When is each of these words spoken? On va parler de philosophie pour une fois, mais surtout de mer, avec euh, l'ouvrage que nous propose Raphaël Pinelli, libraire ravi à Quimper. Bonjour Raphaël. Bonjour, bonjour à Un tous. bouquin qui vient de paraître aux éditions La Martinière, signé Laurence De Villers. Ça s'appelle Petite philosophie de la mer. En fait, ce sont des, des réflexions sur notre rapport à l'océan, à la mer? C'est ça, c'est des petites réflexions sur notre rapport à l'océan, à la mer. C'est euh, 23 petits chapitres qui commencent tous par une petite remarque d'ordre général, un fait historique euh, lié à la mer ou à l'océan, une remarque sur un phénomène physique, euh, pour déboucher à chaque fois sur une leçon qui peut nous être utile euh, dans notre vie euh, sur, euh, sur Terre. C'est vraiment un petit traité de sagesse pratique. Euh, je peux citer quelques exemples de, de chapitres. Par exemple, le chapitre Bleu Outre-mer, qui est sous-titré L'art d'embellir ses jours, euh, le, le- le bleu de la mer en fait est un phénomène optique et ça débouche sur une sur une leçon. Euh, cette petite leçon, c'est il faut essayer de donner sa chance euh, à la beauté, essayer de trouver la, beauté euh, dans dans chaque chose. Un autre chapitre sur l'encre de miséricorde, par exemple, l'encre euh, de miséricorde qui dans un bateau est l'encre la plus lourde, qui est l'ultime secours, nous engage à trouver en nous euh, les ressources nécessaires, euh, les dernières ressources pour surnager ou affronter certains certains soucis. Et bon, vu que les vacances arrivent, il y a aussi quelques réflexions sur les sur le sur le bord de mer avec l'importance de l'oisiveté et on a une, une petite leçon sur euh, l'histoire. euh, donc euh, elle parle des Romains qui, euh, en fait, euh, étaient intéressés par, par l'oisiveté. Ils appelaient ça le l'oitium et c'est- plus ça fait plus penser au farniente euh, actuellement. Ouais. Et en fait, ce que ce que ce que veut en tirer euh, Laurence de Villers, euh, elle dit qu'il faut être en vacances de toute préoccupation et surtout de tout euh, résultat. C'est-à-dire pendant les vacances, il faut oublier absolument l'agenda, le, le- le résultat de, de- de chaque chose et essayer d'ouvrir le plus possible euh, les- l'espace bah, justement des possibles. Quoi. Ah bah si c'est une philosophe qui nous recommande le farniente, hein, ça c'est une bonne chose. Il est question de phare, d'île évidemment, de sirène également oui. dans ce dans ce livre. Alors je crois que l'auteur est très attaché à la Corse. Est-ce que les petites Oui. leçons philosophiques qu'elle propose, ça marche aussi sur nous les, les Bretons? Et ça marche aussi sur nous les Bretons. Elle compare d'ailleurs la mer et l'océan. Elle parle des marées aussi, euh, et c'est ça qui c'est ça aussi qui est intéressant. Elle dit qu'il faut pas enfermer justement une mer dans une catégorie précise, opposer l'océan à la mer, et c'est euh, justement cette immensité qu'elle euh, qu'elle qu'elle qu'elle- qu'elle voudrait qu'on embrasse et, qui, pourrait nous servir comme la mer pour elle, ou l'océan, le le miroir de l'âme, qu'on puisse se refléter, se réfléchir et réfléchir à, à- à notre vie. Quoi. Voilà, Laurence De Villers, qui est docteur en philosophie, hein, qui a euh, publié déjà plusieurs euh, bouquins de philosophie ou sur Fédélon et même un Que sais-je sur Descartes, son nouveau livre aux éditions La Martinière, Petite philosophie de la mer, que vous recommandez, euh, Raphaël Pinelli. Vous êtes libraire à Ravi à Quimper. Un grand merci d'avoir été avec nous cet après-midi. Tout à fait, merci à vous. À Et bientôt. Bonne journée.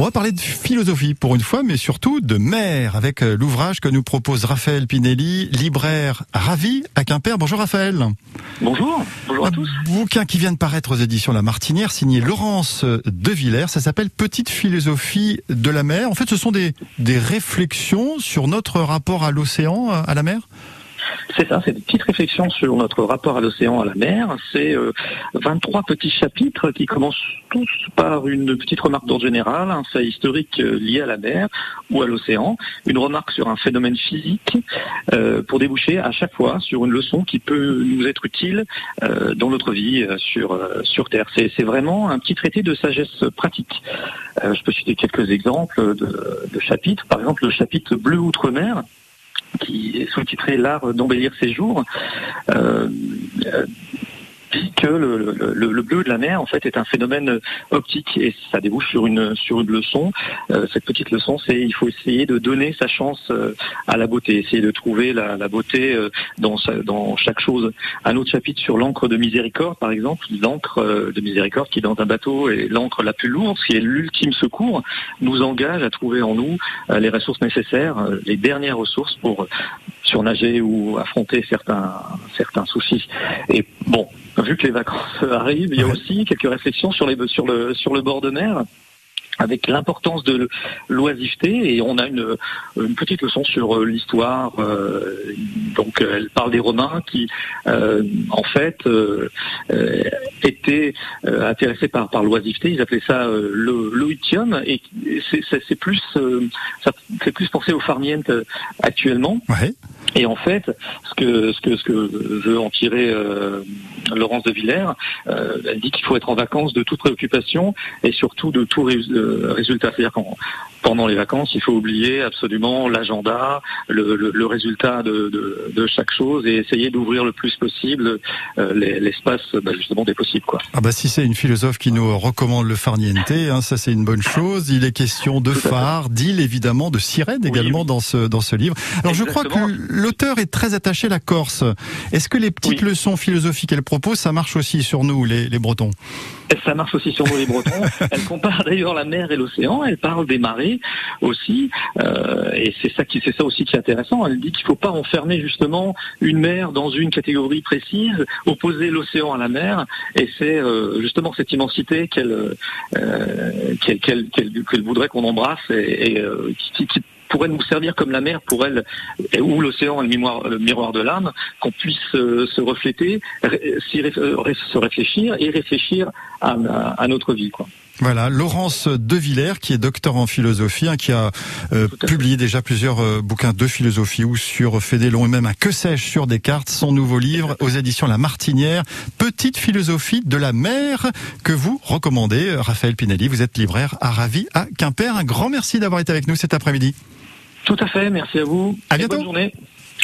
On 0.00 0.04
va 0.04 0.12
parler 0.12 0.30
de 0.30 0.38
philosophie 0.38 1.14
pour 1.14 1.34
une 1.34 1.40
fois, 1.40 1.64
mais 1.64 1.76
surtout 1.76 2.20
de 2.20 2.38
mer, 2.38 2.94
avec 2.94 3.20
euh, 3.20 3.36
l'ouvrage 3.36 3.80
que 3.80 3.88
nous 3.88 4.04
propose 4.04 4.44
Raphaël 4.44 4.86
Pinelli, 4.86 5.46
libraire 5.46 6.22
ravi 6.32 6.84
à 6.94 7.02
Quimper. 7.02 7.36
Bonjour 7.36 7.58
Raphaël. 7.58 8.06
Bonjour, 8.62 9.02
bonjour 9.26 9.46
à 9.46 9.48
Un 9.48 9.50
tous. 9.50 9.68
bouquin 9.86 10.24
qui 10.24 10.38
vient 10.38 10.52
de 10.52 10.56
paraître 10.56 10.92
aux 10.92 10.96
éditions 10.98 11.32
La 11.32 11.42
Martinière, 11.42 11.90
signé 11.90 12.20
Laurence 12.20 12.84
De 12.84 13.32
Villers. 13.32 13.66
Ça 13.66 13.80
s'appelle 13.80 14.08
Petite 14.08 14.50
philosophie 14.50 15.40
de 15.48 15.68
la 15.68 15.82
mer. 15.82 16.08
En 16.08 16.14
fait, 16.14 16.30
ce 16.30 16.36
sont 16.36 16.52
des, 16.52 16.74
des 17.00 17.18
réflexions 17.18 18.20
sur 18.20 18.46
notre 18.46 18.80
rapport 18.80 19.24
à 19.24 19.32
l'océan, 19.32 19.90
à 19.90 20.14
la 20.14 20.22
mer? 20.22 20.42
C'est 21.36 21.48
ça, 21.48 21.60
c'est 21.64 21.72
des 21.72 21.80
petites 21.80 22.02
réflexions 22.02 22.50
sur 22.50 22.74
notre 22.76 23.02
rapport 23.04 23.36
à 23.36 23.40
l'océan, 23.40 23.80
à 23.80 23.84
la 23.84 23.94
mer. 23.94 24.36
C'est 24.52 24.74
euh, 24.74 24.92
23 25.34 25.82
petits 25.82 26.10
chapitres 26.10 26.70
qui 26.70 26.86
commencent 26.86 27.16
tous 27.50 27.68
par 27.96 28.28
une 28.28 28.56
petite 28.56 28.80
remarque 28.80 29.06
d'ordre 29.06 29.24
général, 29.24 29.70
un 29.70 29.84
fait 29.84 30.04
historique 30.04 30.60
euh, 30.60 30.78
lié 30.78 31.00
à 31.00 31.06
la 31.06 31.16
mer 31.16 31.48
ou 31.90 32.02
à 32.02 32.06
l'océan, 32.06 32.56
une 32.86 32.98
remarque 32.98 33.30
sur 33.30 33.48
un 33.48 33.56
phénomène 33.56 33.96
physique, 33.96 34.58
euh, 35.12 35.42
pour 35.42 35.58
déboucher 35.58 35.98
à 35.98 36.10
chaque 36.10 36.34
fois 36.34 36.58
sur 36.60 36.84
une 36.84 36.92
leçon 36.92 37.24
qui 37.24 37.38
peut 37.38 37.82
nous 37.84 38.06
être 38.06 38.24
utile 38.24 38.64
euh, 39.02 39.34
dans 39.34 39.50
notre 39.50 39.72
vie 39.72 40.02
euh, 40.02 40.18
sur, 40.18 40.52
euh, 40.52 40.82
sur 40.84 41.08
Terre. 41.08 41.26
C'est 41.34 41.62
vraiment 41.62 42.10
un 42.10 42.18
petit 42.18 42.34
traité 42.34 42.62
de 42.62 42.74
sagesse 42.74 43.24
pratique. 43.36 43.82
Euh, 44.44 44.54
je 44.54 44.62
peux 44.62 44.72
citer 44.72 44.94
quelques 44.94 45.30
exemples 45.30 45.94
de, 45.94 46.48
de 46.52 46.60
chapitres. 46.60 47.06
Par 47.06 47.20
exemple, 47.20 47.44
le 47.44 47.50
chapitre 47.50 47.96
Bleu 47.96 48.18
Outre-mer, 48.18 48.82
qui 49.60 50.02
est 50.02 50.10
sous-titré 50.10 50.56
L'art 50.56 50.92
d'embellir 50.94 51.32
ses 51.40 51.52
jours, 51.52 51.84
euh, 52.50 52.88
le, 54.96 55.18
le- 55.18 55.72
le 55.72 55.82
bleu 55.82 56.02
de 56.04 56.08
la 56.08 56.18
mer 56.18 56.40
en 56.40 56.46
fait 56.46 56.64
est 56.66 56.76
un 56.76 56.84
phénomène 56.84 57.40
optique 57.70 58.16
et 58.16 58.34
ça 58.50 58.60
débouche 58.60 58.88
sur 58.90 59.06
une 59.06 59.34
sur 59.36 59.60
une 59.60 59.70
leçon. 59.70 60.12
Euh, 60.50 60.66
cette 60.72 60.84
petite 60.84 61.10
leçon, 61.10 61.38
c'est 61.44 61.60
il 61.60 61.72
faut 61.74 61.88
essayer 61.88 62.24
de 62.26 62.38
donner 62.38 62.74
sa 62.78 62.86
chance 62.86 63.20
euh, 63.30 63.54
à 63.86 63.96
la 63.96 64.06
beauté, 64.06 64.38
essayer 64.38 64.62
de 64.62 64.70
trouver 64.70 65.12
la, 65.12 65.36
beauté 65.48 65.92
euh, 65.94 66.10
dans 66.38 66.56
dans 66.84 67.16
chaque 67.16 67.40
chose. 67.40 67.72
Un 68.04 68.16
autre 68.16 68.30
chapitre 68.30 68.60
sur 68.60 68.78
l'encre 68.78 69.08
de 69.08 69.16
miséricorde, 69.16 69.76
par 69.78 69.90
exemple, 69.90 70.26
l'encre 70.40 70.78
euh, 70.78 71.12
de 71.12 71.20
miséricorde 71.20 71.68
qui 71.68 71.80
dans 71.80 71.94
un 71.98 72.06
bateau 72.06 72.48
est 72.48 72.68
l'encre 72.68 73.02
la 73.02 73.12
plus 73.12 73.28
lourde, 73.28 73.58
qui 73.66 73.76
est 73.76 73.80
l'ultime 73.80 74.32
secours, 74.32 74.82
nous 75.20 75.42
engage 75.42 75.82
à 75.82 75.90
trouver 75.90 76.22
en 76.22 76.34
nous 76.34 76.56
euh, 76.90 76.98
les 77.00 77.08
ressources 77.10 77.40
nécessaires, 77.40 77.98
euh, 77.98 78.20
les 78.24 78.36
dernières 78.36 78.78
ressources 78.78 79.16
pour 79.16 79.46
surnager 80.04 80.60
ou 80.60 80.98
affronter 80.98 81.44
certains 81.48 81.94
certains 82.36 82.64
soucis. 82.66 83.06
Et 83.48 83.64
bon, 83.86 84.08
vu 84.48 84.56
que 84.56 84.66
les 84.66 84.72
vacances 84.72 85.22
arrivent, 85.30 85.70
il 85.72 85.80
y 85.80 85.82
a 85.82 85.86
aussi 85.86 86.24
quelques 86.24 86.48
réflexions 86.50 86.90
sur 86.92 87.06
les 87.06 87.16
sur 87.28 87.46
le 87.46 87.74
sur 87.74 87.94
le 87.94 88.00
bord 88.02 88.20
de 88.20 88.30
mer 88.30 88.62
avec 89.40 89.68
l'importance 89.68 90.24
de 90.24 90.48
l'oisiveté 90.88 91.76
et 91.76 91.80
on 91.80 91.96
a 91.98 92.08
une, 92.08 92.34
une 92.76 92.96
petite 92.96 93.22
leçon 93.22 93.44
sur 93.44 93.76
euh, 93.76 93.84
l'histoire. 93.84 94.52
euh, 94.58 95.14
donc 95.76 96.00
euh, 96.02 96.14
elle 96.16 96.28
parle 96.30 96.50
des 96.50 96.58
Romains 96.58 97.02
qui, 97.08 97.28
euh, 97.68 98.02
en 98.30 98.42
fait, 98.42 98.78
euh, 98.86 99.28
étaient 100.42 100.92
intéressés 101.24 101.86
par, 101.86 102.10
par 102.10 102.24
l'oisiveté. 102.24 102.72
Ils 102.72 102.80
appelaient 102.80 103.02
ça 103.06 103.28
le 103.28 103.90
l'oitium 103.94 104.60
et 104.66 104.80
c'est- 105.30 105.74
plus 105.78 106.00
ça 106.82 106.90
fait 107.22 107.30
plus 107.30 107.48
penser 107.48 107.72
au 107.72 107.80
farniente 107.80 108.30
euh, 108.30 108.42
actuellement. 108.82 109.40
Ouais. 109.48 109.72
Et 110.18 110.26
en 110.26 110.34
fait, 110.34 110.64
ce 111.04 111.14
que 111.14 111.52
ce 111.52 111.60
que 111.60 111.76
ce 111.76 111.84
que 111.84 111.92
veut 111.92 112.58
en 112.58 112.70
tirer 112.70 113.08
euh, 113.08 113.62
Laurence 114.12 114.42
de 114.42 114.50
Villers, 114.50 114.88
euh, 115.28 115.58
elle 115.64 115.78
dit 115.78 115.92
qu'il 115.92 116.04
faut 116.04 116.16
être 116.16 116.28
en 116.28 116.34
vacances 116.34 116.72
de 116.72 116.82
toute 116.82 116.98
préoccupation 116.98 117.72
et 118.02 118.10
surtout 118.10 118.50
de 118.50 118.64
tout 118.64 118.88
euh, 118.88 119.52
résultat. 119.56 119.92
C'est-à-dire 119.94 120.12
pendant 120.82 121.06
les 121.06 121.14
vacances, 121.14 121.50
il 121.54 121.62
faut 121.62 121.72
oublier 121.72 122.22
absolument 122.22 122.88
l'agenda, 122.88 123.60
le, 123.88 124.16
le- 124.16 124.30
le 124.34 124.46
résultat 124.46 125.02
de, 125.02 125.28
de- 125.30 125.70
de 125.74 125.86
chaque 125.86 126.10
chose 126.12 126.46
et 126.46 126.56
essayer 126.56 126.90
d'ouvrir 126.90 127.24
le 127.24 127.32
plus 127.32 127.54
possible 127.56 128.18
euh, 128.58 128.72
les- 128.74 129.00
l'espace 129.00 129.40
bah, 129.62 129.72
justement 129.76 130.04
des 130.04 130.14
possibles. 130.14 130.44
Quoi. 130.46 130.60
Ah 130.72 130.80
bah 130.80 130.92
si 130.92 131.08
c'est 131.08 131.24
une 131.24 131.34
philosophe 131.34 131.78
qui 131.78 131.92
nous 131.92 132.16
recommande 132.18 132.66
le 132.66 132.74
farniente, 132.76 133.30
hein, 133.30 133.60
ça 133.60 133.76
c'est 133.76 133.92
une 133.92 134.04
bonne 134.04 134.22
chose. 134.22 134.70
Il 134.70 134.84
est 134.84 134.92
question 134.92 135.40
de 135.40 135.52
phare, 135.52 136.08
d'île 136.10 136.40
évidemment, 136.40 136.90
de 136.90 136.98
sirène 136.98 137.44
également 137.46 137.80
oui. 137.80 137.86
dans 137.86 138.00
ce 138.00 138.26
dans 138.28 138.40
ce 138.40 138.56
livre. 138.56 138.74
Alors 139.02 139.14
je 139.14 139.24
crois 139.24 139.44
que 139.44 139.58
l'auteur 139.88 140.38
est 140.38 140.50
très 140.50 140.74
attaché 140.74 141.06
à 141.06 141.10
la 141.10 141.20
Corse. 141.20 141.64
Est-ce 142.12 142.28
que 142.28 142.38
les 142.38 142.50
petites 142.50 142.82
Oui. 142.82 142.88
leçons 142.90 143.16
philosophiques 143.16 143.70
qu'elle 143.70 143.82
propose, 143.82 144.18
ça 144.18 144.32
marche 144.32 144.56
aussi 144.56 144.82
sur 144.82 145.04
nous 145.04 145.24
les, 145.24 145.48
les 145.48 145.58
Bretons? 145.58 145.90
Et 146.50 146.56
ça 146.64 146.74
marche 146.74 146.94
aussi 146.94 147.12
sur 147.12 147.26
nous 147.26 147.36
les 147.36 147.46
Bretons. 147.46 147.82
Elle 148.10 148.24
compare 148.24 148.64
d'ailleurs 148.64 148.94
la 148.94 149.04
mer 149.04 149.30
et 149.30 149.36
l'océan. 149.36 149.84
Elle 149.84 149.98
parle 149.98 150.26
des 150.26 150.38
marées 150.38 150.67
aussi, 151.28 151.70
euh, 152.00 152.50
et 152.64 152.74
c'est 152.80 152.92
ça 152.96 153.04
qui 153.04 153.20
c'est 153.24 153.36
ça 153.38 153.44
aussi 153.44 153.64
qui 153.64 153.74
est 153.76 153.78
intéressant. 153.78 154.26
Elle 154.26 154.38
dit 154.40 154.52
qu'il 154.52 154.66
faut 154.66 154.82
pas 154.88 154.90
enfermer 155.02 155.40
justement 155.40 155.94
une 156.20 156.38
mer 156.38 156.72
dans 156.72 156.90
une 156.90 157.10
catégorie 157.10 157.62
précise, 157.62 158.18
opposer 158.46 158.88
l'océan 158.90 159.32
à 159.32 159.38
la 159.38 159.48
mer, 159.48 159.74
et 160.20 160.28
c'est 160.38 160.58
euh, 160.58 161.00
justement 161.00 161.32
cette 161.36 161.52
immensité 161.52 162.08
qu'elle 162.08 162.32
euh, 162.32 163.74
qu'elle 163.82 163.98
qu'elle 164.04 164.22
qu'elle- 164.34 164.64
qu'elle 164.68 164.82
voudrait 164.82 165.08
qu'on 165.08 165.24
embrasse 165.24 165.66
et, 165.70 166.22
qui, 166.76 166.86
pourrait 167.30 167.48
nous 167.48 167.60
servir 167.60 167.94
comme 167.94 168.10
la 168.10 168.22
mer 168.22 168.40
pour 168.40 168.64
elle, 168.64 168.84
ou 169.38 169.60
l'océan, 169.60 170.00
le 170.00 170.08
le 170.48 170.58
miroir 170.58 170.92
de 170.92 171.02
l'âme, 171.02 171.30
qu'on 171.60 171.70
puisse 171.70 171.98
se 172.12 172.60
refléter, 172.62 173.20
se 173.42 174.78
réfléchir 174.78 175.36
et 175.38 175.50
réfléchir 175.50 176.10
à, 176.40 176.52
à- 176.52 177.02
à 177.02 177.06
notre 177.06 177.34
vie. 177.34 177.50
Quoi. 177.50 177.66
Voilà, 178.00 178.28
Laurence 178.28 178.86
De 178.86 179.16
Villers, 179.16 179.58
qui 179.60 179.72
est 179.72 179.78
docteur 179.78 180.16
en 180.16 180.28
philosophie, 180.28 180.86
hein, 180.86 180.96
qui 180.96 181.10
a 181.10 181.32
euh, 181.72 181.88
publié 181.88 182.36
déjà 182.36 182.62
plusieurs 182.62 183.00
euh, 183.02 183.20
bouquins 183.22 183.52
de 183.52 183.66
philosophie 183.66 184.24
ou 184.24 184.36
sur 184.36 184.80
Fédélon 184.80 185.26
et 185.26 185.28
même 185.28 185.46
un 185.46 185.54
Que 185.54 185.72
sais-je 185.72 186.04
sur 186.04 186.28
Descartes, 186.28 186.70
son 186.70 186.92
nouveau 186.92 187.18
livre 187.18 187.56
aux 187.58 187.68
éditions 187.68 188.06
La 188.06 188.16
Martinière, 188.16 188.84
Petite 189.18 189.56
philosophie 189.56 190.22
de 190.24 190.36
la 190.36 190.52
mer, 190.52 191.10
que 191.42 191.52
vous 191.52 191.80
recommandez, 191.82 192.50
euh, 192.50 192.60
Raphaël 192.60 192.94
Pinelli. 192.94 193.26
Vous 193.26 193.42
êtes 193.42 193.58
libraire 193.58 193.96
à 194.00 194.12
Ravi 194.12 194.46
à 194.54 194.66
Quimper. 194.78 195.16
Un 195.16 195.24
grand 195.24 195.50
merci 195.50 195.80
d'avoir 195.80 196.00
été 196.00 196.12
avec 196.12 196.28
nous 196.28 196.36
cet 196.36 196.54
après-midi. 196.54 196.94
Tout 197.64 197.76
à 197.80 197.88
fait, 197.88 198.10
merci 198.10 198.38
à 198.38 198.44
vous. 198.44 198.78
À 198.90 198.94
Et 198.94 198.98
bientôt. 198.98 199.16
Bonne 199.16 199.24
journée. 199.24 199.52